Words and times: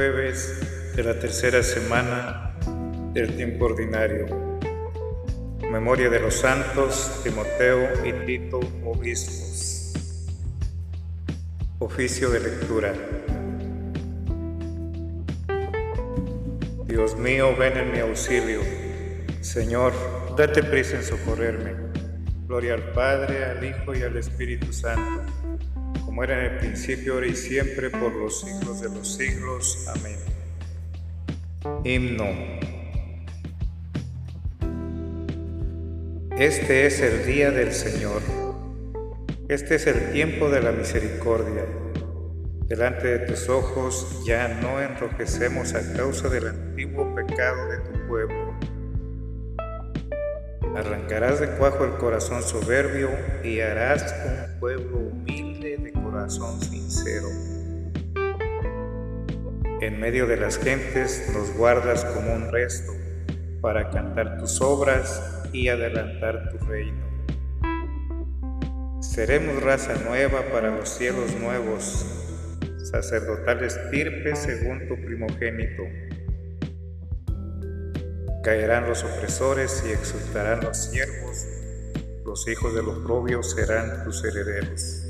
jueves 0.00 0.58
de 0.96 1.04
la 1.04 1.18
tercera 1.18 1.62
semana 1.62 2.54
del 3.12 3.36
tiempo 3.36 3.66
ordinario. 3.66 4.58
Memoria 5.70 6.08
de 6.08 6.18
los 6.20 6.36
santos 6.36 7.20
Timoteo 7.22 7.86
y 8.06 8.14
Tito, 8.24 8.60
obispos. 8.82 9.92
Oficio 11.80 12.30
de 12.30 12.40
lectura. 12.40 12.94
Dios 16.86 17.18
mío, 17.18 17.54
ven 17.58 17.76
en 17.76 17.92
mi 17.92 17.98
auxilio. 17.98 18.62
Señor, 19.42 19.92
date 20.34 20.62
prisa 20.62 20.96
en 20.96 21.02
socorrerme. 21.02 21.74
Gloria 22.46 22.72
al 22.72 22.92
Padre, 22.92 23.44
al 23.44 23.62
Hijo 23.62 23.94
y 23.94 24.02
al 24.02 24.16
Espíritu 24.16 24.72
Santo 24.72 25.39
como 26.10 26.24
era 26.24 26.44
en 26.44 26.54
el 26.54 26.58
principio, 26.58 27.14
ahora 27.14 27.28
y 27.28 27.36
siempre, 27.36 27.88
por 27.88 28.12
los 28.12 28.40
siglos 28.40 28.80
de 28.80 28.88
los 28.88 29.14
siglos. 29.14 29.86
Amén. 29.94 30.16
Himno. 31.84 32.24
Este 36.36 36.86
es 36.86 37.00
el 37.00 37.24
día 37.24 37.52
del 37.52 37.72
Señor. 37.72 38.22
Este 39.46 39.76
es 39.76 39.86
el 39.86 40.10
tiempo 40.10 40.50
de 40.50 40.60
la 40.60 40.72
misericordia. 40.72 41.64
Delante 42.66 43.06
de 43.06 43.26
tus 43.26 43.48
ojos 43.48 44.24
ya 44.26 44.48
no 44.48 44.80
enrojecemos 44.80 45.74
a 45.74 45.92
causa 45.92 46.28
del 46.28 46.48
antiguo 46.48 47.14
pecado 47.14 47.68
de 47.68 47.78
tu 47.78 48.08
pueblo. 48.08 48.58
Arrancarás 50.74 51.38
de 51.38 51.50
cuajo 51.50 51.84
el 51.84 51.92
corazón 51.92 52.42
soberbio 52.42 53.10
y 53.44 53.60
harás 53.60 54.12
un 54.24 54.58
pueblo 54.58 54.89
corazón 56.30 56.60
sincero. 56.60 57.28
En 59.80 59.98
medio 59.98 60.28
de 60.28 60.36
las 60.36 60.58
gentes 60.58 61.28
nos 61.34 61.52
guardas 61.56 62.04
como 62.04 62.32
un 62.32 62.52
resto 62.52 62.92
para 63.60 63.90
cantar 63.90 64.38
tus 64.38 64.60
obras 64.60 65.42
y 65.52 65.68
adelantar 65.68 66.50
tu 66.50 66.58
reino. 66.66 67.04
Seremos 69.00 69.60
raza 69.60 69.94
nueva 70.04 70.42
para 70.52 70.70
los 70.70 70.88
cielos 70.88 71.34
nuevos, 71.34 72.06
sacerdotal 72.92 73.64
estirpe 73.64 74.36
según 74.36 74.86
tu 74.86 74.94
primogénito. 74.94 75.82
Caerán 78.44 78.88
los 78.88 79.02
opresores 79.02 79.82
y 79.88 79.90
exultarán 79.90 80.60
los 80.60 80.76
siervos, 80.76 81.46
los 82.24 82.46
hijos 82.46 82.72
de 82.74 82.84
los 82.84 82.98
propios 83.00 83.50
serán 83.50 84.04
tus 84.04 84.24
herederos. 84.24 85.09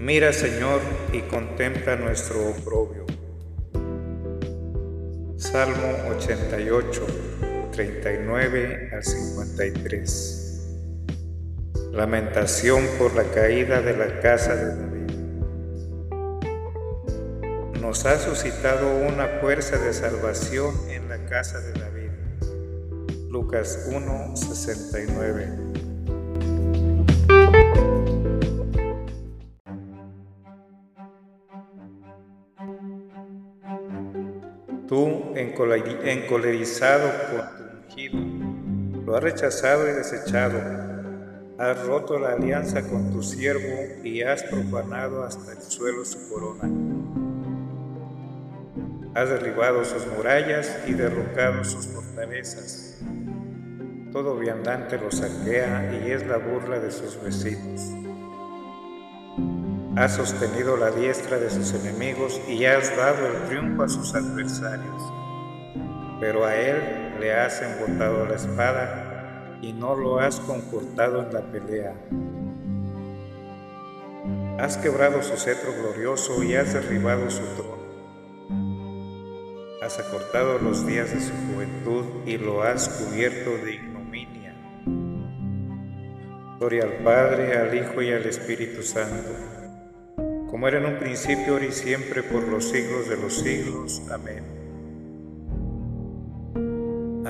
Mira, 0.00 0.32
Señor, 0.32 0.80
y 1.12 1.20
contempla 1.20 1.94
nuestro 1.94 2.48
oprobio. 2.48 3.04
Salmo 5.36 6.08
88, 6.16 7.06
39 7.70 8.92
al 8.94 9.04
53. 9.04 10.68
Lamentación 11.92 12.86
por 12.98 13.14
la 13.14 13.24
caída 13.24 13.82
de 13.82 13.94
la 13.94 14.20
casa 14.20 14.56
de 14.56 14.74
David. 14.74 15.12
Nos 17.82 18.06
ha 18.06 18.18
suscitado 18.18 19.06
una 19.06 19.28
fuerza 19.42 19.76
de 19.76 19.92
salvación 19.92 20.74
en 20.88 21.10
la 21.10 21.26
casa 21.26 21.60
de 21.60 21.78
David. 21.78 22.10
Lucas 23.28 23.86
1, 23.92 24.34
69. 24.34 25.69
Encolerizado 36.04 37.10
con 37.30 37.56
tu 37.56 37.62
ungido, 37.76 39.04
lo 39.06 39.16
has 39.16 39.22
rechazado 39.22 39.88
y 39.88 39.92
desechado. 39.92 40.58
Has 41.58 41.84
roto 41.84 42.18
la 42.18 42.32
alianza 42.32 42.82
con 42.88 43.12
tu 43.12 43.22
siervo 43.22 44.02
y 44.02 44.22
has 44.22 44.42
profanado 44.44 45.24
hasta 45.24 45.52
el 45.52 45.60
suelo 45.60 46.04
su 46.04 46.30
corona. 46.30 46.70
Has 49.14 49.28
derribado 49.28 49.84
sus 49.84 50.06
murallas 50.06 50.74
y 50.86 50.94
derrocado 50.94 51.62
sus 51.64 51.86
fortalezas. 51.88 52.98
Todo 54.12 54.38
viandante 54.38 54.98
lo 54.98 55.10
saquea 55.10 56.00
y 56.02 56.10
es 56.10 56.26
la 56.26 56.38
burla 56.38 56.78
de 56.78 56.90
sus 56.90 57.20
vecinos. 57.22 57.92
Has 59.96 60.14
sostenido 60.14 60.76
la 60.76 60.92
diestra 60.92 61.38
de 61.38 61.50
sus 61.50 61.74
enemigos 61.74 62.40
y 62.48 62.64
has 62.64 62.96
dado 62.96 63.26
el 63.26 63.48
triunfo 63.48 63.82
a 63.82 63.88
sus 63.88 64.14
adversarios. 64.14 65.19
Pero 66.20 66.44
a 66.44 66.54
él 66.54 67.16
le 67.18 67.34
has 67.34 67.62
embotado 67.62 68.26
la 68.26 68.36
espada 68.36 69.58
y 69.62 69.72
no 69.72 69.96
lo 69.96 70.20
has 70.20 70.38
confortado 70.40 71.22
en 71.22 71.32
la 71.32 71.40
pelea. 71.40 71.94
Has 74.58 74.76
quebrado 74.76 75.22
su 75.22 75.36
cetro 75.36 75.72
glorioso 75.72 76.44
y 76.44 76.54
has 76.54 76.74
derribado 76.74 77.30
su 77.30 77.42
trono. 77.56 77.80
Has 79.82 79.98
acortado 79.98 80.58
los 80.58 80.86
días 80.86 81.10
de 81.10 81.20
su 81.20 81.32
juventud 81.32 82.04
y 82.26 82.36
lo 82.36 82.62
has 82.62 82.88
cubierto 82.88 83.50
de 83.64 83.74
ignominia. 83.74 84.54
Gloria 86.58 86.84
al 86.84 87.02
Padre, 87.02 87.56
al 87.56 87.74
Hijo 87.74 88.02
y 88.02 88.12
al 88.12 88.26
Espíritu 88.26 88.82
Santo 88.82 89.50
como 90.50 90.66
era 90.66 90.78
en 90.78 90.86
un 90.86 90.98
principio, 90.98 91.54
ahora 91.54 91.66
y 91.66 91.72
siempre, 91.72 92.24
por 92.24 92.42
los 92.42 92.68
siglos 92.68 93.08
de 93.08 93.16
los 93.16 93.34
siglos. 93.34 94.02
Amén. 94.10 94.59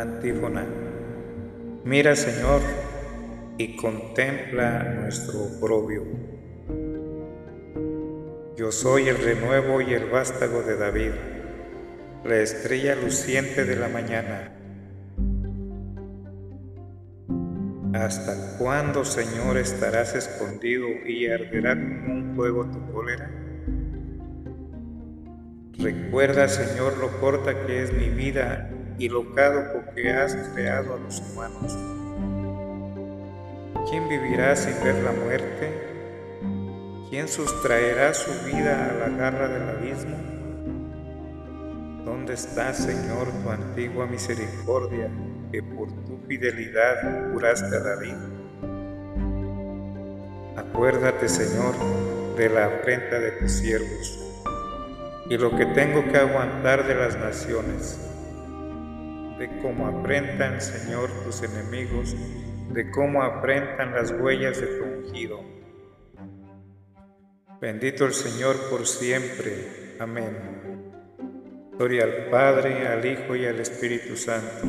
Antífona. 0.00 0.64
Mira, 1.84 2.16
Señor, 2.16 2.60
y 3.58 3.76
contempla 3.76 4.82
nuestro 4.82 5.42
oprobio. 5.42 6.04
Yo 8.56 8.72
soy 8.72 9.08
el 9.08 9.18
renuevo 9.18 9.80
y 9.80 9.92
el 9.92 10.06
vástago 10.06 10.62
de 10.62 10.76
David, 10.76 11.12
la 12.24 12.36
estrella 12.36 12.94
luciente 12.94 13.64
de 13.64 13.76
la 13.76 13.88
mañana. 13.88 14.56
¿Hasta 17.92 18.56
cuándo, 18.58 19.04
Señor, 19.04 19.58
estarás 19.58 20.14
escondido 20.14 20.86
y 21.06 21.26
arderá 21.26 21.74
como 21.74 22.14
un 22.14 22.34
fuego 22.34 22.64
tu 22.66 22.92
cólera? 22.92 23.30
Recuerda, 25.78 26.48
Señor, 26.48 26.98
lo 26.98 27.20
corta 27.20 27.66
que 27.66 27.82
es 27.82 27.92
mi 27.92 28.08
vida 28.10 28.70
y 29.00 29.08
lo 29.08 29.34
caduco 29.34 29.92
que 29.94 30.12
has 30.12 30.36
creado 30.54 30.94
a 30.94 30.98
los 30.98 31.20
humanos. 31.20 31.76
¿Quién 33.90 34.08
vivirá 34.08 34.54
sin 34.54 34.74
ver 34.84 35.02
la 35.02 35.10
muerte? 35.10 35.72
¿Quién 37.08 37.26
sustraerá 37.26 38.14
su 38.14 38.30
vida 38.44 38.90
a 38.90 38.92
la 38.92 39.16
garra 39.16 39.48
del 39.48 39.68
abismo? 39.68 40.16
¿Dónde 42.04 42.34
está, 42.34 42.72
Señor, 42.72 43.26
tu 43.42 43.50
antigua 43.50 44.06
misericordia? 44.06 45.10
que 45.50 45.62
por 45.62 45.88
tu 46.04 46.18
fidelidad 46.28 47.32
curaste 47.32 47.76
a 47.76 47.80
David. 47.80 48.14
Acuérdate, 50.56 51.28
Señor, 51.28 51.74
de 52.36 52.48
la 52.48 52.66
afrenta 52.66 53.18
de 53.18 53.32
tus 53.32 53.50
siervos 53.50 54.18
y 55.28 55.36
lo 55.36 55.56
que 55.56 55.66
tengo 55.66 56.04
que 56.10 56.18
aguantar 56.18 56.86
de 56.86 56.94
las 56.94 57.16
naciones, 57.16 58.09
de 59.40 59.48
cómo 59.60 59.88
afrentan, 59.88 60.60
Señor, 60.60 61.10
tus 61.24 61.42
enemigos, 61.42 62.14
de 62.72 62.88
cómo 62.92 63.24
afrentan 63.24 63.92
las 63.92 64.12
huellas 64.12 64.60
de 64.60 64.66
tu 64.68 64.84
ungido. 64.84 65.40
Bendito 67.60 68.06
el 68.06 68.12
Señor 68.12 68.54
por 68.70 68.86
siempre. 68.86 69.96
Amén. 69.98 70.36
Gloria 71.76 72.04
al 72.04 72.30
Padre, 72.30 72.86
al 72.86 73.04
Hijo 73.04 73.34
y 73.34 73.46
al 73.46 73.58
Espíritu 73.58 74.16
Santo 74.16 74.68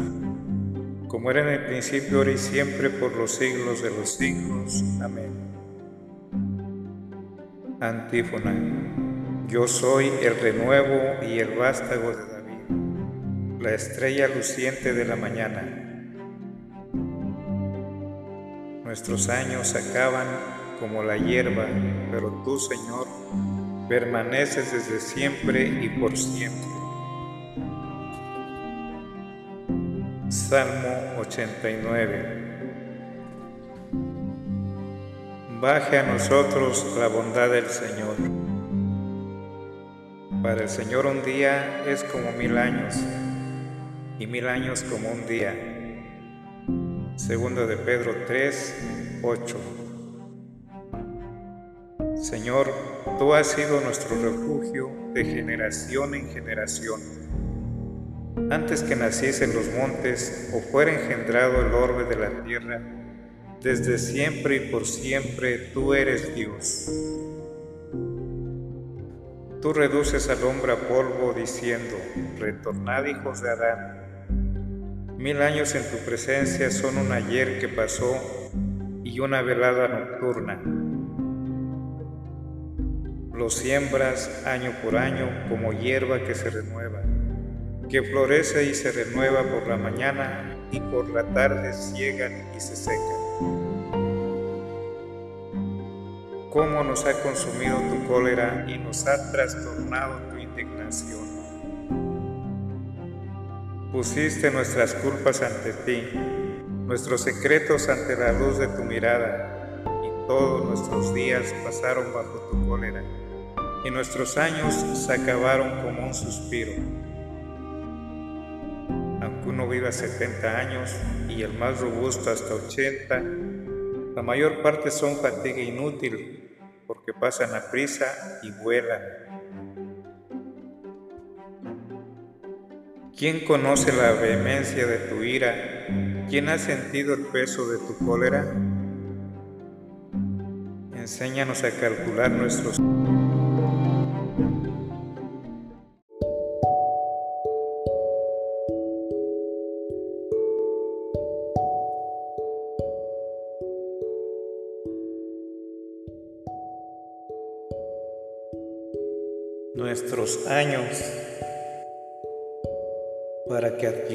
como 1.12 1.29
era 1.29 1.41
en 1.41 1.50
el 1.50 1.65
principio, 1.65 2.19
ahora 2.19 2.31
y 2.31 2.38
siempre, 2.38 2.89
por 2.89 3.13
los 3.18 3.35
siglos 3.35 3.83
de 3.83 3.89
los 3.89 4.15
siglos. 4.15 4.81
Amén. 5.03 5.29
Antífona. 7.81 8.56
Yo 9.50 9.68
soy 9.68 10.09
el 10.21 10.39
renuevo 10.39 11.21
y 11.27 11.39
el 11.39 11.57
vástago 11.57 12.12
de 12.12 12.31
la 13.61 13.75
estrella 13.75 14.27
luciente 14.27 14.91
de 14.91 15.05
la 15.05 15.15
mañana. 15.15 15.61
Nuestros 18.83 19.29
años 19.29 19.75
acaban 19.75 20.25
como 20.79 21.03
la 21.03 21.15
hierba, 21.15 21.67
pero 22.09 22.41
tú, 22.43 22.57
Señor, 22.57 23.05
permaneces 23.87 24.73
desde 24.73 24.99
siempre 24.99 25.67
y 25.67 25.89
por 25.89 26.17
siempre. 26.17 26.71
Salmo 30.29 31.19
89 31.19 32.41
Baje 35.61 35.99
a 35.99 36.03
nosotros 36.03 36.95
la 36.97 37.07
bondad 37.07 37.51
del 37.51 37.67
Señor. 37.67 38.15
Para 40.41 40.63
el 40.63 40.69
Señor 40.69 41.05
un 41.05 41.21
día 41.21 41.83
es 41.85 42.03
como 42.05 42.31
mil 42.31 42.57
años 42.57 42.95
y 44.21 44.27
mil 44.27 44.47
años 44.47 44.83
como 44.83 45.09
un 45.09 45.25
día. 45.25 45.51
Segundo 47.15 47.65
de 47.65 47.75
Pedro 47.75 48.13
3, 48.27 49.19
8. 49.23 49.57
Señor, 52.21 52.71
tú 53.18 53.33
has 53.33 53.47
sido 53.47 53.81
nuestro 53.81 54.15
refugio 54.21 54.91
de 55.15 55.25
generación 55.25 56.13
en 56.13 56.29
generación. 56.29 57.01
Antes 58.51 58.83
que 58.83 58.95
naciesen 58.95 59.56
los 59.56 59.73
montes 59.73 60.51
o 60.53 60.59
fuera 60.59 60.94
engendrado 60.94 61.65
el 61.65 61.73
orbe 61.73 62.03
de 62.03 62.15
la 62.15 62.44
tierra, 62.44 62.79
desde 63.59 63.97
siempre 63.97 64.57
y 64.57 64.71
por 64.71 64.85
siempre 64.85 65.57
tú 65.73 65.95
eres 65.95 66.35
Dios. 66.35 66.91
Tú 69.63 69.73
reduces 69.73 70.29
al 70.29 70.44
hombre 70.44 70.73
a 70.73 70.75
polvo 70.75 71.33
diciendo, 71.33 71.95
retornad 72.38 73.06
hijos 73.06 73.41
de 73.41 73.50
Adán. 73.50 74.00
Mil 75.21 75.39
años 75.44 75.75
en 75.75 75.83
tu 75.83 76.03
presencia 76.03 76.71
son 76.71 76.97
un 76.97 77.12
ayer 77.12 77.59
que 77.59 77.69
pasó 77.69 78.50
y 79.03 79.19
una 79.19 79.44
velada 79.44 79.88
nocturna. 79.88 80.59
Lo 83.31 83.51
siembras 83.51 84.44
año 84.47 84.71
por 84.83 84.97
año 84.97 85.29
como 85.47 85.73
hierba 85.73 86.23
que 86.23 86.33
se 86.33 86.50
renueva, 86.50 87.03
que 87.88 88.01
florece 88.01 88.65
y 88.65 88.73
se 88.73 88.91
renueva 88.91 89.44
por 89.44 89.68
la 89.68 89.77
mañana 89.77 90.57
y 90.71 90.79
por 90.79 91.07
la 91.07 91.23
tarde 91.23 91.71
ciegan 91.71 92.33
y 92.57 92.59
se 92.59 92.75
secan. 92.75 93.21
cómo 96.51 96.83
nos 96.83 97.06
ha 97.06 97.13
consumido 97.23 97.77
tu 97.77 98.07
cólera 98.07 98.65
y 98.68 98.77
nos 98.77 99.07
ha 99.07 99.31
trastornado 99.31 100.18
tu 100.31 100.38
indignación. 100.38 101.31
Pusiste 103.91 104.49
nuestras 104.51 104.93
culpas 104.93 105.41
ante 105.41 105.73
ti, 105.73 106.01
nuestros 106.85 107.23
secretos 107.23 107.89
ante 107.89 108.15
la 108.15 108.31
luz 108.31 108.57
de 108.57 108.69
tu 108.69 108.85
mirada, 108.85 109.83
y 110.01 110.27
todos 110.27 110.63
nuestros 110.63 111.13
días 111.13 111.53
pasaron 111.65 112.13
bajo 112.13 112.39
tu 112.49 112.69
cólera, 112.69 113.03
y 113.83 113.91
nuestros 113.91 114.38
años 114.38 114.73
se 114.73 115.11
acabaron 115.11 115.81
como 115.81 116.07
un 116.07 116.13
suspiro. 116.13 116.71
Aunque 119.21 119.49
uno 119.49 119.67
viva 119.67 119.91
70 119.91 120.57
años 120.57 120.95
y 121.27 121.41
el 121.41 121.51
más 121.51 121.81
robusto 121.81 122.29
hasta 122.29 122.53
80, 122.53 123.21
la 124.15 124.21
mayor 124.21 124.61
parte 124.61 124.89
son 124.89 125.17
fatiga 125.17 125.59
inútil 125.59 126.57
porque 126.87 127.11
pasan 127.11 127.53
a 127.55 127.69
prisa 127.69 128.39
y 128.41 128.51
vuelan. 128.63 129.31
¿Quién 133.17 133.41
conoce 133.45 133.91
la 133.91 134.13
vehemencia 134.13 134.87
de 134.87 134.97
tu 134.97 135.23
ira? 135.23 135.85
¿Quién 136.29 136.49
ha 136.49 136.57
sentido 136.57 137.13
el 137.13 137.25
peso 137.25 137.69
de 137.69 137.77
tu 137.77 137.97
cólera? 138.05 138.55
Enséñanos 140.95 141.63
a 141.63 141.71
calcular 141.71 142.31
nuestros... 142.31 142.79
nuestros 159.75 160.47
años 160.47 161.10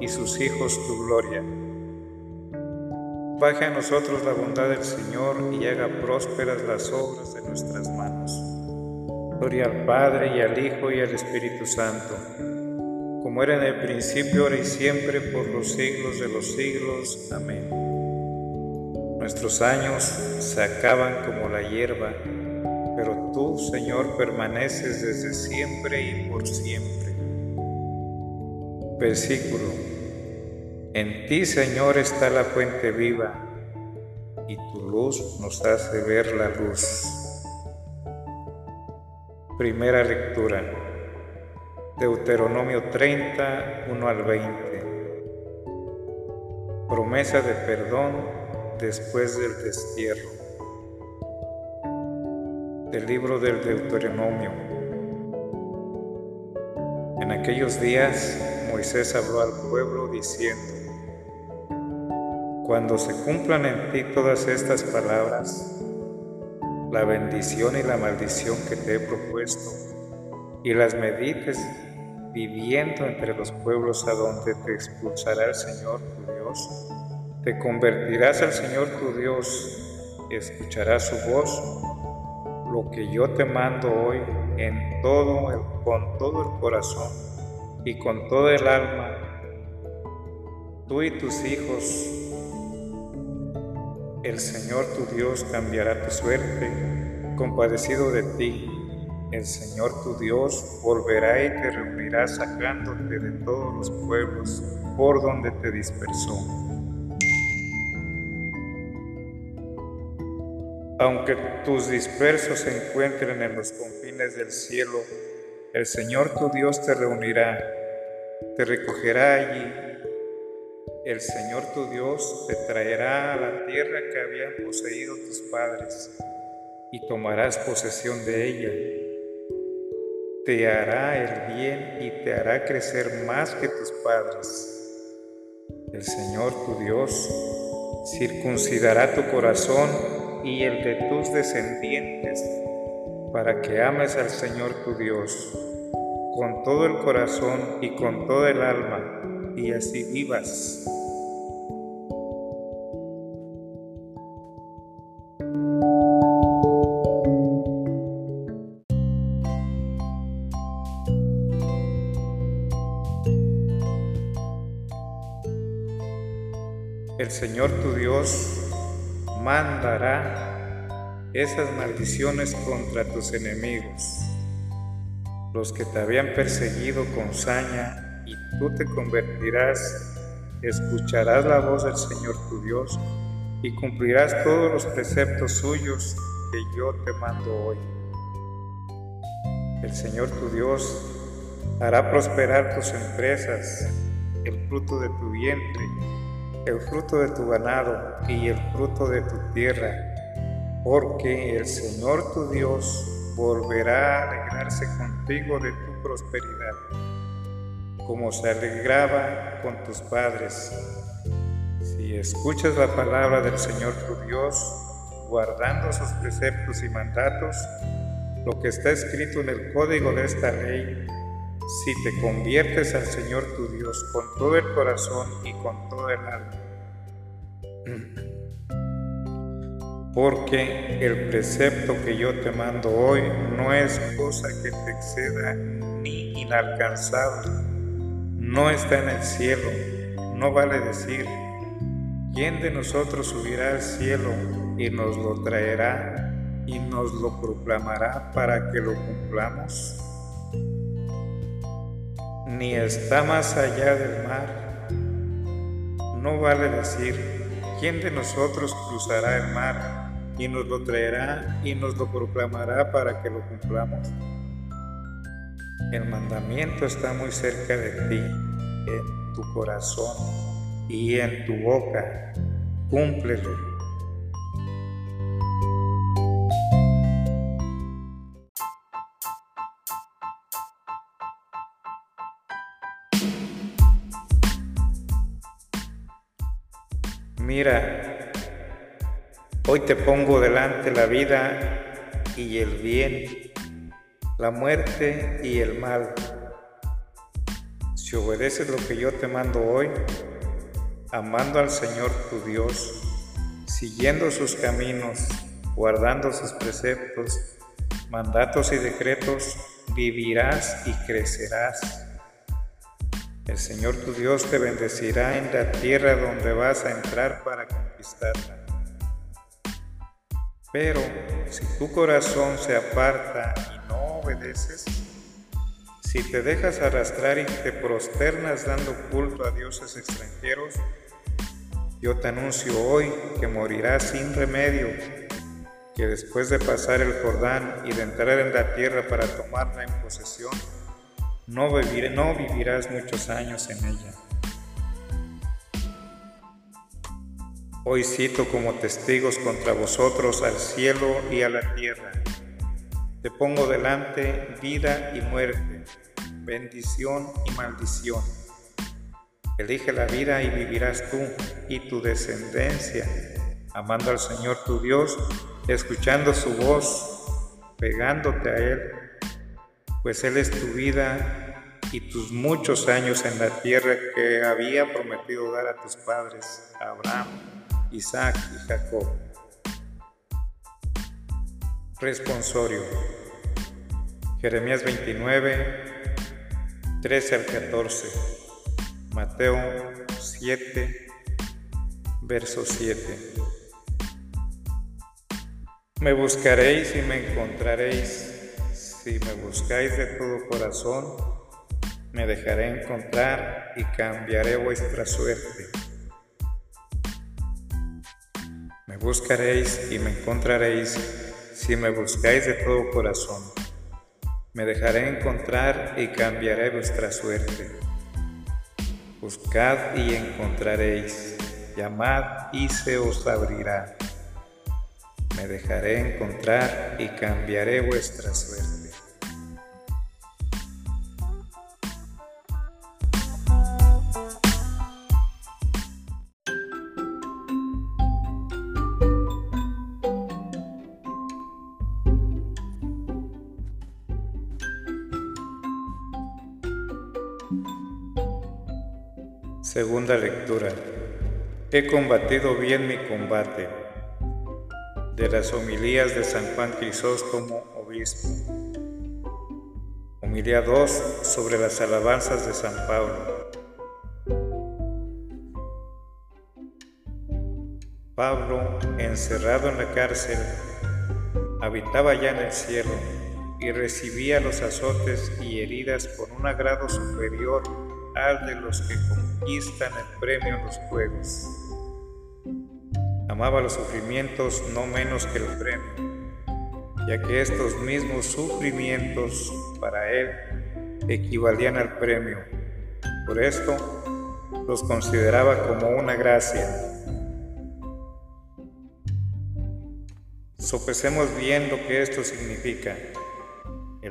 y 0.00 0.08
sus 0.08 0.40
hijos 0.40 0.78
tu 0.86 1.04
gloria. 1.04 1.42
Baje 3.38 3.64
a 3.64 3.70
nosotros 3.70 4.24
la 4.24 4.32
bondad 4.32 4.68
del 4.68 4.84
Señor 4.84 5.54
y 5.54 5.66
haga 5.66 5.88
prósperas 6.02 6.62
las 6.62 6.90
obras 6.92 7.34
de 7.34 7.42
nuestras 7.42 7.88
manos. 7.88 8.32
Gloria 9.38 9.66
al 9.66 9.84
Padre 9.86 10.36
y 10.36 10.40
al 10.40 10.58
Hijo 10.58 10.90
y 10.90 11.00
al 11.00 11.10
Espíritu 11.10 11.66
Santo, 11.66 12.16
como 13.22 13.42
era 13.42 13.56
en 13.56 13.62
el 13.62 13.80
principio, 13.80 14.42
ahora 14.42 14.56
y 14.56 14.64
siempre, 14.64 15.20
por 15.20 15.46
los 15.46 15.72
siglos 15.72 16.20
de 16.20 16.28
los 16.28 16.46
siglos. 16.54 17.30
Amén. 17.32 17.68
Nuestros 19.18 19.62
años 19.62 20.02
se 20.04 20.62
acaban 20.62 21.24
como 21.24 21.48
la 21.48 21.62
hierba 21.62 22.12
pero 23.02 23.30
tú, 23.32 23.58
Señor, 23.58 24.16
permaneces 24.18 25.00
desde 25.00 25.32
siempre 25.32 26.02
y 26.02 26.28
por 26.28 26.46
siempre. 26.46 27.14
Versículo. 28.98 29.64
En 30.92 31.26
ti, 31.26 31.46
Señor, 31.46 31.98
está 31.98 32.30
la 32.30 32.44
fuente 32.44 32.90
viva, 32.90 33.32
y 34.48 34.56
tu 34.56 34.88
luz 34.88 35.38
nos 35.40 35.64
hace 35.64 36.02
ver 36.02 36.34
la 36.34 36.48
luz. 36.48 37.04
Primera 39.56 40.02
lectura. 40.02 40.62
Deuteronomio 41.98 42.90
30, 42.90 43.86
1 43.90 44.08
al 44.08 44.24
20. 44.24 44.84
Promesa 46.88 47.40
de 47.42 47.54
perdón 47.54 48.12
después 48.80 49.38
del 49.38 49.62
destierro 49.62 50.40
del 52.90 53.06
libro 53.06 53.38
del 53.38 53.62
Deuteronomio. 53.62 54.50
En 57.20 57.30
aquellos 57.30 57.80
días 57.80 58.36
Moisés 58.70 59.14
habló 59.14 59.42
al 59.42 59.52
pueblo 59.70 60.08
diciendo, 60.08 60.79
Cuando 62.70 62.98
se 62.98 63.24
cumplan 63.24 63.66
en 63.66 63.90
ti 63.90 64.04
todas 64.14 64.46
estas 64.46 64.84
palabras, 64.84 65.76
la 66.92 67.02
bendición 67.02 67.76
y 67.76 67.82
la 67.82 67.96
maldición 67.96 68.56
que 68.68 68.76
te 68.76 68.94
he 68.94 69.00
propuesto, 69.00 69.72
y 70.62 70.72
las 70.72 70.94
medites 70.94 71.58
viviendo 72.32 73.06
entre 73.06 73.34
los 73.34 73.50
pueblos 73.50 74.06
a 74.06 74.12
donde 74.12 74.54
te 74.64 74.72
expulsará 74.72 75.46
el 75.46 75.56
Señor 75.56 75.98
tu 76.00 76.32
Dios, 76.32 76.88
te 77.42 77.58
convertirás 77.58 78.40
al 78.40 78.52
Señor 78.52 78.86
tu 79.00 79.18
Dios, 79.18 80.28
escucharás 80.30 81.08
su 81.08 81.28
voz 81.28 81.60
lo 82.72 82.88
que 82.92 83.12
yo 83.12 83.30
te 83.30 83.46
mando 83.46 83.92
hoy 83.92 84.20
en 84.58 85.02
todo 85.02 85.50
el, 85.50 85.82
con 85.82 86.18
todo 86.18 86.42
el 86.42 86.60
corazón 86.60 87.10
y 87.84 87.98
con 87.98 88.28
todo 88.28 88.48
el 88.48 88.64
alma, 88.68 89.16
tú 90.86 91.02
y 91.02 91.10
tus 91.18 91.44
hijos, 91.44 92.19
el 94.22 94.38
Señor 94.38 94.84
tu 94.96 95.14
Dios 95.14 95.44
cambiará 95.50 96.04
tu 96.04 96.10
suerte, 96.10 96.70
compadecido 97.36 98.10
de 98.12 98.22
ti. 98.36 98.70
El 99.32 99.46
Señor 99.46 100.02
tu 100.02 100.18
Dios 100.18 100.80
volverá 100.82 101.44
y 101.44 101.48
te 101.48 101.70
reunirá 101.70 102.26
sacándote 102.26 103.18
de 103.18 103.30
todos 103.44 103.74
los 103.74 103.90
pueblos 104.06 104.62
por 104.96 105.22
donde 105.22 105.50
te 105.52 105.70
dispersó 105.70 106.60
Aunque 111.00 111.34
tus 111.64 111.88
dispersos 111.88 112.58
se 112.60 112.76
encuentren 112.76 113.40
en 113.40 113.56
los 113.56 113.72
confines 113.72 114.36
del 114.36 114.52
cielo, 114.52 114.98
el 115.72 115.86
Señor 115.86 116.34
tu 116.38 116.50
Dios 116.50 116.84
te 116.84 116.92
reunirá, 116.92 117.58
te 118.54 118.66
recogerá 118.66 119.34
allí. 119.36 119.89
El 121.04 121.20
Señor 121.20 121.64
tu 121.74 121.86
Dios 121.86 122.46
te 122.46 122.54
traerá 122.66 123.34
a 123.34 123.36
la 123.36 123.66
tierra 123.66 124.00
que 124.12 124.20
habían 124.20 124.66
poseído 124.66 125.14
tus 125.16 125.40
padres 125.50 126.10
y 126.92 127.06
tomarás 127.08 127.58
posesión 127.58 128.24
de 128.26 128.46
ella 128.46 129.00
te 130.44 130.66
hará 130.66 131.16
el 131.22 131.54
bien 131.54 131.98
y 132.00 132.24
te 132.24 132.34
hará 132.34 132.64
crecer 132.64 133.24
más 133.26 133.54
que 133.54 133.68
tus 133.68 133.92
padres. 134.02 135.16
El 135.92 136.02
Señor 136.02 136.52
tu 136.64 136.82
Dios 136.82 137.28
circuncidará 138.18 139.14
tu 139.14 139.30
corazón 139.30 139.88
y 140.42 140.62
el 140.62 140.82
de 140.82 140.94
tus 141.08 141.32
descendientes 141.32 142.42
para 143.32 143.60
que 143.60 143.82
ames 143.82 144.16
al 144.16 144.30
Señor 144.30 144.74
tu 144.84 144.94
Dios 144.94 145.52
con 146.34 146.64
todo 146.64 146.86
el 146.86 146.98
corazón 147.04 147.78
y 147.82 147.94
con 147.94 148.26
toda 148.26 148.50
el 148.50 148.62
alma 148.62 149.29
y 149.60 150.04
vivas. 150.04 150.86
el 167.20 167.30
Señor 167.30 167.70
tu 167.82 167.92
Dios 167.94 168.70
mandará 169.42 171.28
esas 171.34 171.70
maldiciones 171.76 172.54
contra 172.54 173.04
tus 173.04 173.34
enemigos, 173.34 174.20
los 175.52 175.72
que 175.72 175.84
te 175.84 176.00
habían 176.00 176.32
perseguido 176.34 177.04
con 177.14 177.34
saña, 177.34 178.24
y 178.26 178.34
tú 178.58 178.74
te 178.74 178.84
convertirás, 178.86 179.29
escucharás 180.62 181.44
la 181.46 181.60
voz 181.60 181.84
del 181.84 181.96
Señor 181.96 182.36
tu 182.48 182.62
Dios 182.62 182.98
y 183.62 183.74
cumplirás 183.74 184.44
todos 184.44 184.72
los 184.72 184.86
preceptos 184.86 185.52
suyos 185.52 186.16
que 186.52 186.58
yo 186.76 186.94
te 187.04 187.12
mando 187.14 187.54
hoy. 187.66 187.78
El 189.82 189.92
Señor 189.92 190.28
tu 190.28 190.50
Dios 190.50 191.06
hará 191.80 192.10
prosperar 192.10 192.74
tus 192.74 192.92
empresas, 192.92 193.88
el 194.44 194.68
fruto 194.68 195.00
de 195.00 195.08
tu 195.08 195.30
vientre, 195.30 195.84
el 196.66 196.80
fruto 196.80 197.18
de 197.18 197.28
tu 197.28 197.48
ganado 197.48 198.18
y 198.28 198.48
el 198.48 198.58
fruto 198.72 199.08
de 199.08 199.22
tu 199.22 199.38
tierra, 199.54 199.90
porque 200.84 201.56
el 201.56 201.66
Señor 201.66 202.34
tu 202.34 202.50
Dios 202.50 203.34
volverá 203.36 204.18
a 204.18 204.30
alegrarse 204.30 204.84
contigo 204.98 205.58
de 205.58 205.70
tu 205.70 206.02
prosperidad, 206.02 207.09
como 208.10 208.32
se 208.32 208.50
alegraba 208.50 209.60
con 209.62 209.84
tus 209.84 210.00
padres. 210.00 210.72
Si 211.80 212.16
escuchas 212.16 212.76
la 212.76 212.88
palabra 212.96 213.40
del 213.40 213.56
Señor 213.56 213.92
tu 214.08 214.16
Dios, 214.26 214.60
guardando 215.28 215.92
sus 215.92 216.08
preceptos 216.14 216.82
y 216.82 216.88
mandatos, 216.88 217.54
lo 218.44 218.58
que 218.58 218.66
está 218.66 218.90
escrito 218.90 219.42
en 219.42 219.50
el 219.50 219.72
código 219.72 220.12
de 220.12 220.24
esta 220.24 220.50
ley, 220.50 221.06
si 221.84 222.02
te 222.02 222.20
conviertes 222.20 222.96
al 222.96 223.06
Señor 223.06 223.44
tu 223.54 223.68
Dios 223.68 224.04
con 224.12 224.24
todo 224.38 224.56
el 224.56 224.74
corazón 224.74 225.28
y 225.44 225.52
con 225.52 225.88
todo 225.88 226.10
el 226.10 226.18
alma. 226.18 226.50
Porque 230.14 230.98
el 230.98 231.28
precepto 231.28 231.94
que 232.04 232.16
yo 232.16 232.40
te 232.40 232.50
mando 232.50 232.90
hoy 232.90 233.22
no 233.56 233.72
es 233.72 234.00
cosa 234.16 234.48
que 234.64 234.72
te 234.72 234.90
exceda 234.90 235.54
ni 235.54 236.40
inalcanzable. 236.40 237.69
No 238.50 238.68
está 238.68 238.98
en 238.98 239.08
el 239.08 239.22
cielo. 239.22 239.70
No 240.34 240.52
vale 240.52 240.80
decir, 240.80 241.24
¿quién 242.34 242.60
de 242.60 242.70
nosotros 242.70 243.28
subirá 243.28 243.70
al 243.70 243.80
cielo 243.80 244.30
y 244.76 244.90
nos 244.90 245.16
lo 245.16 245.42
traerá 245.42 246.34
y 246.66 246.78
nos 246.78 247.14
lo 247.14 247.40
proclamará 247.40 248.32
para 248.32 248.70
que 248.70 248.80
lo 248.80 248.94
cumplamos? 248.94 250.00
ni 252.60 252.74
está 252.74 253.22
más 253.22 253.56
allá 253.56 253.94
del 253.94 254.26
mar. 254.26 254.88
No 256.20 256.40
vale 256.40 256.68
decir, 256.68 257.14
¿quién 257.80 258.00
de 258.00 258.10
nosotros 258.10 258.74
cruzará 258.88 259.38
el 259.38 259.54
mar 259.54 260.10
y 260.36 260.48
nos 260.48 260.66
lo 260.66 260.82
traerá 260.82 261.60
y 261.64 261.74
nos 261.74 261.96
lo 261.96 262.10
proclamará 262.12 262.92
para 262.92 263.22
que 263.22 263.30
lo 263.30 263.40
cumplamos? 263.48 264.08
El 265.92 266.04
mandamiento 266.08 266.86
está 266.86 267.12
muy 267.12 267.32
cerca 267.32 267.76
de 267.76 267.90
ti, 268.08 268.18
en 268.18 269.32
tu 269.34 269.42
corazón 269.52 270.16
y 270.88 271.18
en 271.18 271.44
tu 271.46 271.56
boca. 271.56 272.32
Cúmplelo 272.88 273.70
Mira, 287.50 288.30
hoy 289.66 289.80
te 289.80 289.96
pongo 289.96 290.40
delante 290.40 290.92
la 290.92 291.06
vida 291.06 291.58
y 292.36 292.58
el 292.58 292.76
bien, 292.76 293.49
la 294.40 294.50
muerte 294.50 295.38
y 295.44 295.60
el 295.60 295.78
mal. 295.78 296.14
Si 297.94 298.16
obedeces 298.16 298.70
lo 298.70 298.76
que 298.88 298.96
yo 298.96 299.12
te 299.12 299.28
mando 299.28 299.62
hoy, 299.62 299.90
amando 301.12 301.58
al 301.58 301.68
Señor 301.68 302.10
tu 302.30 302.40
Dios, 302.40 303.02
siguiendo 303.66 304.30
sus 304.30 304.54
caminos, 304.56 305.28
guardando 305.74 306.32
sus 306.32 306.52
preceptos, 306.54 307.38
mandatos 308.08 308.72
y 308.72 308.76
decretos, 308.76 309.58
vivirás 309.94 310.86
y 310.86 310.92
crecerás 311.06 312.06
el 313.46 313.58
Señor 313.58 313.96
tu 313.96 314.14
Dios 314.14 314.48
te 314.48 314.58
bendecirá 314.58 315.36
en 315.36 315.52
la 315.52 315.72
tierra 315.72 316.14
donde 316.14 316.52
vas 316.52 316.84
a 316.84 316.92
entrar 316.92 317.42
para 317.42 317.66
conquistarla. 317.66 318.64
Pero 320.72 321.00
si 321.50 321.66
tu 321.76 321.90
corazón 321.90 322.56
se 322.58 322.76
aparta 322.76 323.79
obedeces, 324.22 324.84
si 326.02 326.22
te 326.22 326.42
dejas 326.42 326.80
arrastrar 326.80 327.38
y 327.38 327.44
te 327.44 327.72
prosternas 327.72 328.66
dando 328.66 328.94
culto 329.10 329.46
a 329.46 329.52
dioses 329.52 329.96
extranjeros, 329.96 330.74
yo 332.00 332.18
te 332.18 332.28
anuncio 332.28 332.80
hoy 332.82 333.12
que 333.38 333.46
morirás 333.46 334.10
sin 334.10 334.34
remedio, 334.34 334.88
que 335.94 336.06
después 336.06 336.48
de 336.50 336.58
pasar 336.58 337.00
el 337.00 337.12
Jordán 337.22 337.82
y 337.84 337.92
de 337.92 338.02
entrar 338.02 338.38
en 338.40 338.52
la 338.52 338.74
tierra 338.74 339.06
para 339.08 339.26
tomarla 339.26 339.84
en 339.84 340.02
posesión, 340.02 340.52
no, 341.46 341.68
no 341.68 342.34
vivirás 342.34 342.90
muchos 342.90 343.28
años 343.28 343.68
en 343.70 343.84
ella. 343.84 344.14
Hoy 347.84 348.04
cito 348.04 348.48
como 348.48 348.74
testigos 348.74 349.38
contra 349.38 349.72
vosotros 349.72 350.42
al 350.42 350.58
cielo 350.58 351.20
y 351.30 351.42
a 351.42 351.48
la 351.48 351.74
tierra. 351.74 352.12
Te 353.22 353.30
pongo 353.30 353.66
delante 353.66 354.54
vida 354.62 355.12
y 355.14 355.20
muerte, 355.20 355.84
bendición 356.42 357.28
y 357.46 357.50
maldición. 357.52 358.22
Elige 359.58 359.92
la 359.92 360.06
vida 360.06 360.42
y 360.42 360.50
vivirás 360.50 361.10
tú 361.10 361.18
y 361.68 361.80
tu 361.88 362.00
descendencia, 362.00 363.06
amando 363.74 364.10
al 364.10 364.18
Señor 364.18 364.64
tu 364.64 364.80
Dios, 364.80 365.18
escuchando 365.68 366.32
su 366.32 366.54
voz, 366.54 367.58
pegándote 367.78 368.48
a 368.48 368.56
Él 368.56 369.00
pues 370.02 370.24
Él 370.24 370.36
es 370.36 370.50
tu 370.50 370.66
vida 370.68 371.76
y 371.92 372.00
tus 372.10 372.30
muchos 372.32 372.88
años 372.88 373.24
en 373.24 373.38
la 373.38 373.50
tierra 373.60 373.96
que 374.14 374.42
había 374.42 374.92
prometido 374.92 375.52
dar 375.52 375.66
a 375.66 375.76
tus 375.76 375.96
padres, 375.96 376.72
Abraham, 376.80 377.28
Isaac 377.90 378.36
y 378.54 378.68
Jacob. 378.68 379.06
Responsorio. 382.00 382.82
Jeremías 384.40 384.82
29, 384.82 385.84
13 387.02 387.34
al 387.34 387.44
14. 387.44 388.08
Mateo 389.12 389.58
7, 390.18 391.06
verso 392.22 392.64
7. 392.64 393.02
Me 396.00 396.14
buscaréis 396.14 396.96
y 396.96 397.02
me 397.02 397.32
encontraréis 397.32 398.30
si 398.72 399.18
me 399.18 399.34
buscáis 399.34 399.94
de 399.98 400.06
todo 400.06 400.46
corazón, 400.48 401.04
me 402.12 402.26
dejaré 402.26 402.80
encontrar 402.80 403.74
y 403.76 403.84
cambiaré 403.84 404.56
vuestra 404.56 405.04
suerte. 405.04 405.66
Me 408.86 408.96
buscaréis 408.96 409.92
y 409.92 409.98
me 409.98 410.18
encontraréis 410.18 411.19
si 411.60 411.76
me 411.76 411.90
buscáis 411.90 412.46
de 412.46 412.54
todo 412.54 412.90
corazón. 412.90 413.42
Me 414.54 414.64
dejaré 414.64 415.18
encontrar 415.18 415.94
y 415.98 416.08
cambiaré 416.08 416.70
vuestra 416.70 417.12
suerte. 417.12 417.70
Buscad 419.20 419.94
y 419.94 420.14
encontraréis, 420.14 421.36
llamad 421.76 422.50
y 422.54 422.68
se 422.70 422.96
os 422.96 423.26
abrirá. 423.26 423.94
Me 425.36 425.46
dejaré 425.46 426.14
encontrar 426.14 426.96
y 426.98 427.08
cambiaré 427.08 427.82
vuestra 427.82 428.32
suerte. 428.34 428.79
Segunda 449.72 450.16
lectura. 450.16 450.72
He 451.70 451.86
combatido 451.86 452.56
bien 452.56 452.88
mi 452.88 452.96
combate. 453.06 453.68
De 455.14 455.28
las 455.28 455.52
homilías 455.52 456.12
de 456.12 456.24
San 456.24 456.44
Juan 456.56 456.72
Crisóstomo, 456.72 457.62
obispo. 457.76 458.26
Homilía 460.22 460.62
2 460.62 460.90
sobre 461.22 461.56
las 461.56 461.80
alabanzas 461.80 462.48
de 462.48 462.52
San 462.52 462.74
Pablo. 462.88 463.50
Pablo, 468.16 468.76
encerrado 468.98 469.68
en 469.68 469.78
la 469.78 469.94
cárcel, 469.94 470.38
habitaba 471.60 472.14
ya 472.14 472.30
en 472.30 472.38
el 472.38 472.52
cielo 472.52 472.90
y 473.60 473.70
recibía 473.70 474.40
los 474.40 474.62
azotes 474.62 475.30
y 475.40 475.60
heridas 475.60 476.08
con 476.08 476.32
un 476.32 476.44
agrado 476.44 476.88
superior 476.88 477.62
al 478.16 478.46
de 478.46 478.56
los 478.56 478.80
que 478.82 478.94
conquistan 479.40 479.92
el 479.94 480.18
premio 480.20 480.58
los 480.64 480.76
juegos. 480.88 481.46
Amaba 483.28 483.60
los 483.60 483.74
sufrimientos 483.74 484.62
no 484.74 484.86
menos 484.86 485.26
que 485.26 485.38
el 485.38 485.46
premio, 485.58 486.44
ya 487.08 487.22
que 487.22 487.40
estos 487.40 487.78
mismos 487.80 488.26
sufrimientos 488.26 489.52
para 489.80 490.10
él 490.10 490.30
equivalían 491.08 491.76
al 491.76 491.98
premio. 491.98 492.38
Por 493.26 493.42
esto 493.42 493.76
los 494.66 494.82
consideraba 494.82 495.68
como 495.68 495.88
una 495.88 496.16
gracia. 496.16 496.68
Sopesemos 500.58 501.34
bien 501.38 501.70
lo 501.70 501.76
que 501.86 502.02
esto 502.02 502.22
significa. 502.24 502.94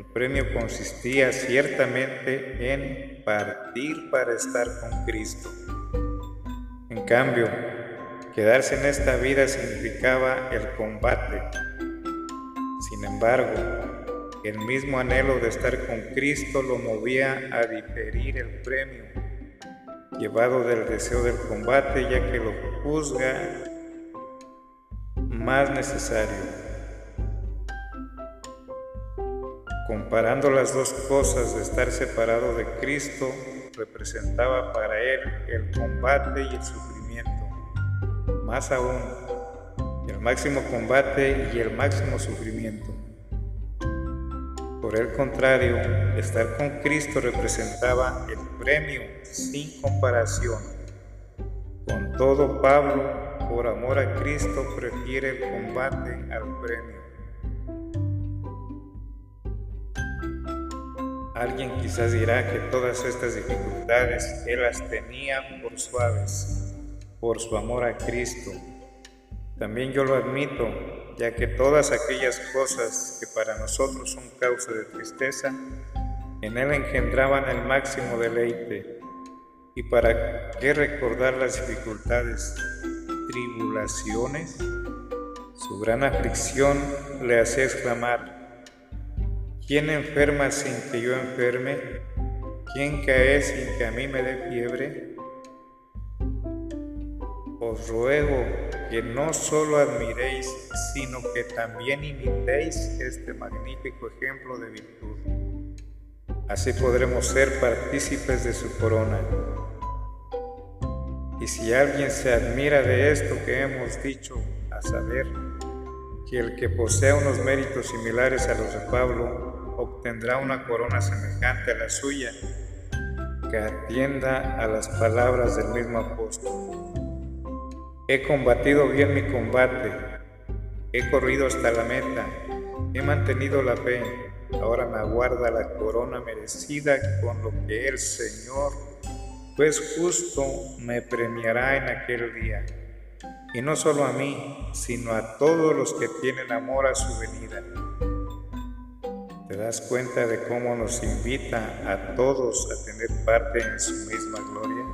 El 0.10 0.14
premio 0.14 0.54
consistía 0.54 1.32
ciertamente 1.32 2.74
en 2.74 3.24
partir 3.24 4.10
para 4.10 4.34
estar 4.34 4.68
con 4.82 5.06
Cristo. 5.06 5.50
En 6.90 7.06
cambio, 7.06 7.48
quedarse 8.34 8.80
en 8.80 8.88
esta 8.88 9.18
vida 9.18 9.48
significaba 9.48 10.50
el 10.52 10.72
combate. 10.72 11.44
Sin 12.90 13.06
embargo, 13.06 13.54
el 14.44 14.58
mismo 14.58 14.98
anhelo 14.98 15.38
de 15.40 15.50
estar 15.50 15.86
con 15.86 16.02
Cristo 16.16 16.64
lo 16.64 16.80
movía 16.80 17.48
a 17.52 17.68
diferir 17.68 18.40
el 18.40 18.64
premio, 18.64 19.06
llevado 20.18 20.64
del 20.64 20.88
deseo 20.88 21.22
del 21.22 21.38
combate, 21.48 22.02
ya 22.10 22.32
que 22.32 22.40
lo 22.40 22.52
juzga 22.82 23.64
más 25.16 25.70
necesario. 25.70 26.69
Comparando 29.90 30.52
las 30.52 30.72
dos 30.76 30.94
cosas 31.08 31.56
de 31.56 31.64
estar 31.64 31.92
separado 31.92 32.54
de 32.54 32.64
Cristo, 32.80 33.28
representaba 33.76 34.72
para 34.72 35.02
él 35.02 35.20
el 35.48 35.72
combate 35.72 36.44
y 36.44 36.56
el 36.56 36.62
sufrimiento. 36.62 37.32
Más 38.44 38.72
aún, 38.72 39.02
el 40.08 40.20
máximo 40.20 40.62
combate 40.70 41.50
y 41.56 41.60
el 41.60 41.76
máximo 41.76 42.20
sufrimiento. 42.20 42.86
Por 44.80 44.96
el 44.96 45.12
contrario, 45.14 45.78
estar 46.18 46.56
con 46.58 46.70
Cristo 46.82 47.20
representaba 47.20 48.28
el 48.30 48.60
premio 48.64 49.02
sin 49.24 49.82
comparación. 49.82 50.62
Con 51.88 52.16
todo, 52.16 52.62
Pablo, 52.62 53.40
por 53.50 53.66
amor 53.66 53.98
a 53.98 54.14
Cristo, 54.22 54.68
prefiere 54.76 55.30
el 55.30 55.40
combate 55.40 56.32
al 56.32 56.44
premio. 56.62 56.99
Alguien 61.40 61.72
quizás 61.82 62.12
dirá 62.12 62.52
que 62.52 62.60
todas 62.70 63.06
estas 63.06 63.34
dificultades 63.34 64.44
Él 64.46 64.62
las 64.62 64.86
tenía 64.90 65.62
por 65.64 65.80
suaves, 65.80 66.76
por 67.22 67.40
su 67.40 67.56
amor 67.56 67.86
a 67.86 67.98
Cristo. 67.98 68.52
También 69.58 69.94
yo 69.94 70.04
lo 70.04 70.16
admito, 70.16 70.68
ya 71.18 71.34
que 71.36 71.48
todas 71.48 71.94
aquellas 71.94 72.42
cosas 72.52 73.20
que 73.22 73.28
para 73.34 73.58
nosotros 73.58 74.12
son 74.12 74.24
causa 74.38 74.74
de 74.74 74.84
tristeza, 74.84 75.54
en 76.42 76.58
Él 76.58 76.74
engendraban 76.74 77.48
el 77.48 77.64
máximo 77.64 78.18
deleite. 78.18 79.00
¿Y 79.76 79.84
para 79.84 80.52
qué 80.60 80.74
recordar 80.74 81.36
las 81.36 81.66
dificultades, 81.66 82.54
tribulaciones? 83.32 84.58
Su 85.56 85.80
gran 85.80 86.04
aflicción 86.04 86.78
le 87.22 87.40
hace 87.40 87.64
exclamar, 87.64 88.39
¿Quién 89.70 89.92
enferma 89.92 90.50
sin 90.50 90.74
que 90.92 91.00
yo 91.00 91.14
enferme? 91.14 91.78
¿Quién 92.74 93.06
cae 93.06 93.40
sin 93.40 93.78
que 93.78 93.86
a 93.86 93.92
mí 93.92 94.08
me 94.08 94.24
dé 94.24 94.50
fiebre? 94.50 95.16
Os 97.60 97.88
ruego 97.88 98.48
que 98.90 99.04
no 99.04 99.32
solo 99.32 99.78
admiréis, 99.78 100.52
sino 100.92 101.20
que 101.36 101.44
también 101.44 102.04
imitéis 102.04 102.78
este 103.00 103.36
magnífico 103.36 104.10
ejemplo 104.10 104.58
de 104.58 104.70
virtud. 104.72 105.18
Así 106.48 106.74
podremos 106.74 107.28
ser 107.28 107.60
partícipes 107.60 108.44
de 108.46 108.54
su 108.54 108.76
corona. 108.80 109.20
Y 111.40 111.48
si 111.48 111.76
alguien 111.76 112.10
se 112.10 112.34
admira 112.34 112.82
de 112.82 113.12
esto 113.12 113.36
que 113.46 113.62
hemos 113.62 114.02
dicho, 114.02 114.34
a 114.72 114.82
saber, 114.82 115.28
que 116.28 116.40
el 116.40 116.56
que 116.56 116.70
posea 116.70 117.14
unos 117.14 117.38
méritos 117.46 117.86
similares 117.86 118.48
a 118.48 118.56
los 118.56 118.74
de 118.74 118.80
Pablo, 118.90 119.49
obtendrá 119.80 120.38
una 120.38 120.66
corona 120.66 121.02
semejante 121.02 121.72
a 121.72 121.76
la 121.76 121.90
suya, 121.90 122.32
que 123.50 123.58
atienda 123.58 124.62
a 124.62 124.68
las 124.68 124.88
palabras 124.88 125.56
del 125.56 125.70
mismo 125.70 126.00
apóstol. 126.00 126.52
He 128.08 128.24
combatido 128.24 128.90
bien 128.90 129.14
mi 129.14 129.24
combate, 129.32 129.92
he 130.92 131.10
corrido 131.10 131.48
hasta 131.48 131.72
la 131.72 131.84
meta, 131.84 132.26
he 132.94 133.02
mantenido 133.02 133.62
la 133.62 133.78
fe, 133.78 134.04
ahora 134.54 134.86
me 134.86 134.98
aguarda 134.98 135.50
la 135.50 135.74
corona 135.76 136.20
merecida 136.20 136.98
con 137.22 137.42
lo 137.42 137.52
que 137.66 137.88
el 137.88 137.98
Señor, 137.98 138.74
pues 139.56 139.96
justo, 139.98 140.44
me 140.80 141.02
premiará 141.02 141.78
en 141.78 141.98
aquel 141.98 142.34
día. 142.34 142.66
Y 143.54 143.62
no 143.62 143.76
solo 143.76 144.06
a 144.06 144.14
mí, 144.14 144.70
sino 144.74 145.14
a 145.14 145.38
todos 145.38 145.76
los 145.76 145.94
que 145.94 146.08
tienen 146.22 146.52
amor 146.52 146.88
a 146.88 146.96
su 146.96 147.20
venida 147.20 147.64
¿Te 149.50 149.58
das 149.58 149.82
cuenta 149.82 150.28
de 150.28 150.44
cómo 150.44 150.76
nos 150.76 151.02
invita 151.02 151.82
a 151.92 152.14
todos 152.14 152.70
a 152.72 152.86
tener 152.86 153.10
parte 153.26 153.58
en 153.58 153.80
su 153.80 153.94
misma 154.06 154.38
gloria? 154.52 154.86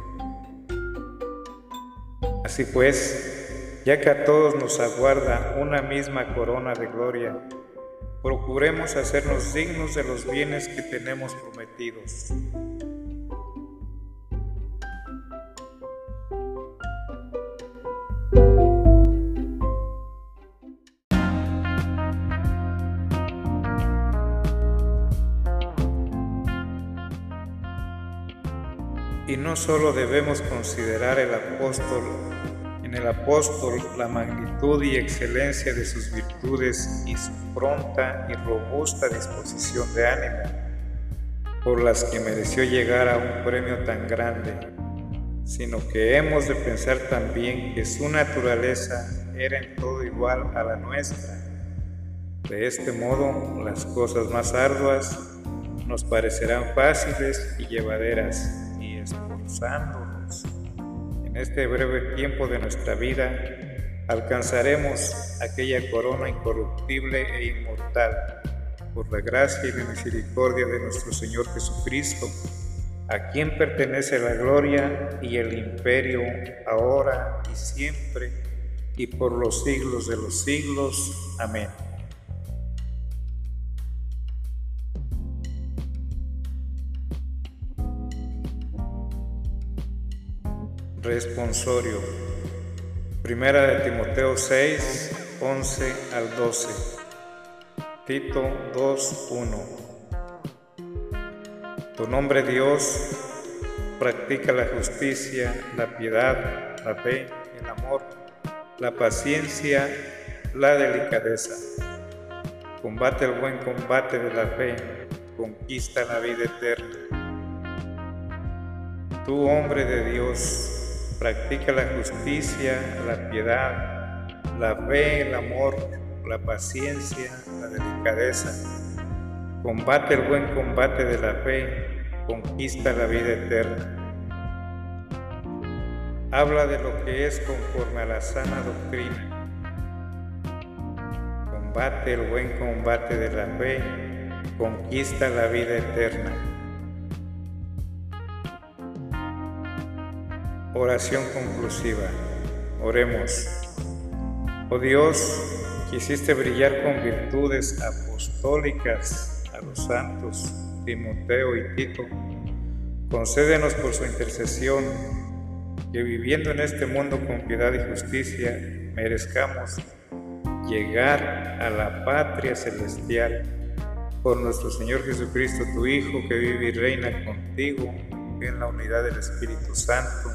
Así 2.45 2.63
pues, 2.63 3.81
ya 3.83 3.99
que 3.99 4.09
a 4.09 4.23
todos 4.23 4.55
nos 4.55 4.79
aguarda 4.79 5.57
una 5.59 5.81
misma 5.81 6.33
corona 6.33 6.73
de 6.73 6.87
gloria, 6.87 7.37
procuremos 8.23 8.95
hacernos 8.95 9.53
dignos 9.53 9.93
de 9.93 10.05
los 10.05 10.25
bienes 10.25 10.69
que 10.69 10.83
tenemos 10.83 11.35
prometidos. 11.35 12.31
Solo 29.55 29.93
debemos 29.93 30.41
considerar 30.41 31.19
el 31.19 31.33
apóstol, 31.33 32.03
en 32.83 32.93
el 32.93 33.07
apóstol 33.07 33.79
la 33.97 34.07
magnitud 34.07 34.83
y 34.83 34.97
excelencia 34.97 35.73
de 35.73 35.85
sus 35.85 36.13
virtudes 36.13 37.03
y 37.05 37.15
su 37.15 37.31
pronta 37.53 38.27
y 38.29 38.33
robusta 38.33 39.07
disposición 39.07 39.93
de 39.93 40.07
ánimo, 40.07 40.51
por 41.63 41.81
las 41.81 42.03
que 42.05 42.19
mereció 42.19 42.63
llegar 42.63 43.07
a 43.07 43.17
un 43.17 43.45
premio 43.45 43.83
tan 43.83 44.07
grande, 44.07 44.53
sino 45.45 45.77
que 45.87 46.17
hemos 46.17 46.47
de 46.47 46.55
pensar 46.55 46.97
también 47.09 47.75
que 47.75 47.85
su 47.85 48.09
naturaleza 48.09 49.07
era 49.37 49.59
en 49.59 49.75
todo 49.75 50.03
igual 50.03 50.51
a 50.55 50.63
la 50.63 50.75
nuestra. 50.75 51.33
De 52.49 52.67
este 52.67 52.91
modo, 52.91 53.63
las 53.63 53.85
cosas 53.85 54.29
más 54.29 54.53
arduas 54.53 55.17
nos 55.87 56.03
parecerán 56.03 56.73
fáciles 56.75 57.55
y 57.59 57.67
llevaderas, 57.67 58.64
en 61.25 61.37
este 61.37 61.67
breve 61.67 62.15
tiempo 62.15 62.47
de 62.47 62.59
nuestra 62.59 62.95
vida, 62.95 63.29
alcanzaremos 64.07 65.39
aquella 65.41 65.89
corona 65.91 66.29
incorruptible 66.29 67.21
e 67.37 67.59
inmortal, 67.59 68.41
por 68.93 69.11
la 69.11 69.21
gracia 69.21 69.69
y 69.69 69.77
la 69.77 69.83
misericordia 69.83 70.65
de 70.65 70.79
nuestro 70.79 71.13
Señor 71.13 71.47
Jesucristo, 71.53 72.27
a 73.07 73.29
quien 73.29 73.57
pertenece 73.57 74.17
la 74.17 74.33
gloria 74.33 75.19
y 75.21 75.37
el 75.37 75.57
imperio 75.57 76.21
ahora 76.65 77.43
y 77.51 77.55
siempre 77.55 78.31
y 78.97 79.07
por 79.07 79.33
los 79.33 79.63
siglos 79.63 80.07
de 80.07 80.15
los 80.15 80.43
siglos. 80.43 81.35
Amén. 81.39 81.67
Responsorio. 91.05 92.01
Primera 93.21 93.61
de 93.67 93.91
Timoteo 93.91 94.35
6, 94.35 95.37
11 95.39 95.93
al 96.15 96.35
12. 96.35 96.67
Tito 98.07 98.41
2, 98.73 99.27
1. 99.29 99.63
Tu 101.95 102.07
nombre 102.07 102.41
Dios 102.41 103.11
practica 103.99 104.51
la 104.51 104.65
justicia, 104.65 105.53
la 105.77 105.95
piedad, 105.95 106.75
la 106.83 106.95
fe, 106.95 107.27
el 107.59 107.69
amor, 107.69 108.01
la 108.79 108.89
paciencia, 108.89 109.87
la 110.55 110.73
delicadeza. 110.73 111.53
Combate 112.81 113.25
el 113.25 113.33
buen 113.33 113.59
combate 113.59 114.17
de 114.17 114.33
la 114.33 114.47
fe, 114.47 114.75
conquista 115.37 116.03
la 116.03 116.17
vida 116.17 116.45
eterna. 116.45 116.97
Tu 119.23 119.47
hombre 119.47 119.85
de 119.85 120.11
Dios, 120.11 120.74
Practica 121.19 121.71
la 121.71 121.85
justicia, 121.97 122.77
la 123.07 123.29
piedad, 123.29 124.27
la 124.59 124.75
fe, 124.87 125.21
el 125.21 125.33
amor, 125.33 125.75
la 126.27 126.37
paciencia, 126.37 127.31
la 127.61 127.67
delicadeza. 127.67 128.51
Combate 129.63 130.15
el 130.15 130.21
buen 130.27 130.53
combate 130.53 131.05
de 131.05 131.17
la 131.17 131.35
fe, 131.35 132.03
conquista 132.27 132.91
la 132.91 133.05
vida 133.05 133.31
eterna. 133.33 133.95
Habla 136.31 136.67
de 136.67 136.79
lo 136.79 137.05
que 137.05 137.27
es 137.27 137.39
conforme 137.39 138.01
a 138.01 138.05
la 138.05 138.19
sana 138.19 138.61
doctrina. 138.61 139.47
Combate 141.49 142.13
el 142.13 142.29
buen 142.29 142.57
combate 142.59 143.15
de 143.15 143.31
la 143.31 143.45
fe, 143.57 143.79
conquista 144.57 145.29
la 145.29 145.47
vida 145.47 145.77
eterna. 145.77 146.54
Oración 150.77 151.23
conclusiva. 151.33 152.09
Oremos. 152.83 153.47
Oh 154.69 154.77
Dios, 154.77 155.87
quisiste 155.89 156.33
brillar 156.33 156.83
con 156.83 157.01
virtudes 157.01 157.81
apostólicas 157.81 159.41
a 159.53 159.61
los 159.61 159.85
santos 159.85 160.53
Timoteo 160.85 161.55
y 161.55 161.75
Tito. 161.77 162.03
Concédenos 163.09 163.73
por 163.75 163.93
su 163.93 164.03
intercesión 164.03 164.83
que 165.93 166.03
viviendo 166.03 166.51
en 166.51 166.59
este 166.59 166.85
mundo 166.85 167.25
con 167.25 167.47
piedad 167.47 167.71
y 167.73 167.89
justicia 167.89 168.51
merezcamos 168.95 169.77
llegar 170.67 171.57
a 171.61 171.69
la 171.69 172.03
patria 172.03 172.53
celestial 172.53 173.43
por 174.21 174.41
nuestro 174.41 174.69
Señor 174.69 175.05
Jesucristo, 175.05 175.63
tu 175.73 175.87
Hijo, 175.87 176.27
que 176.27 176.35
vive 176.35 176.65
y 176.65 176.71
reina 176.73 177.23
contigo 177.23 177.95
en 178.41 178.59
la 178.59 178.67
unidad 178.67 179.05
del 179.05 179.17
Espíritu 179.17 179.73
Santo 179.73 180.34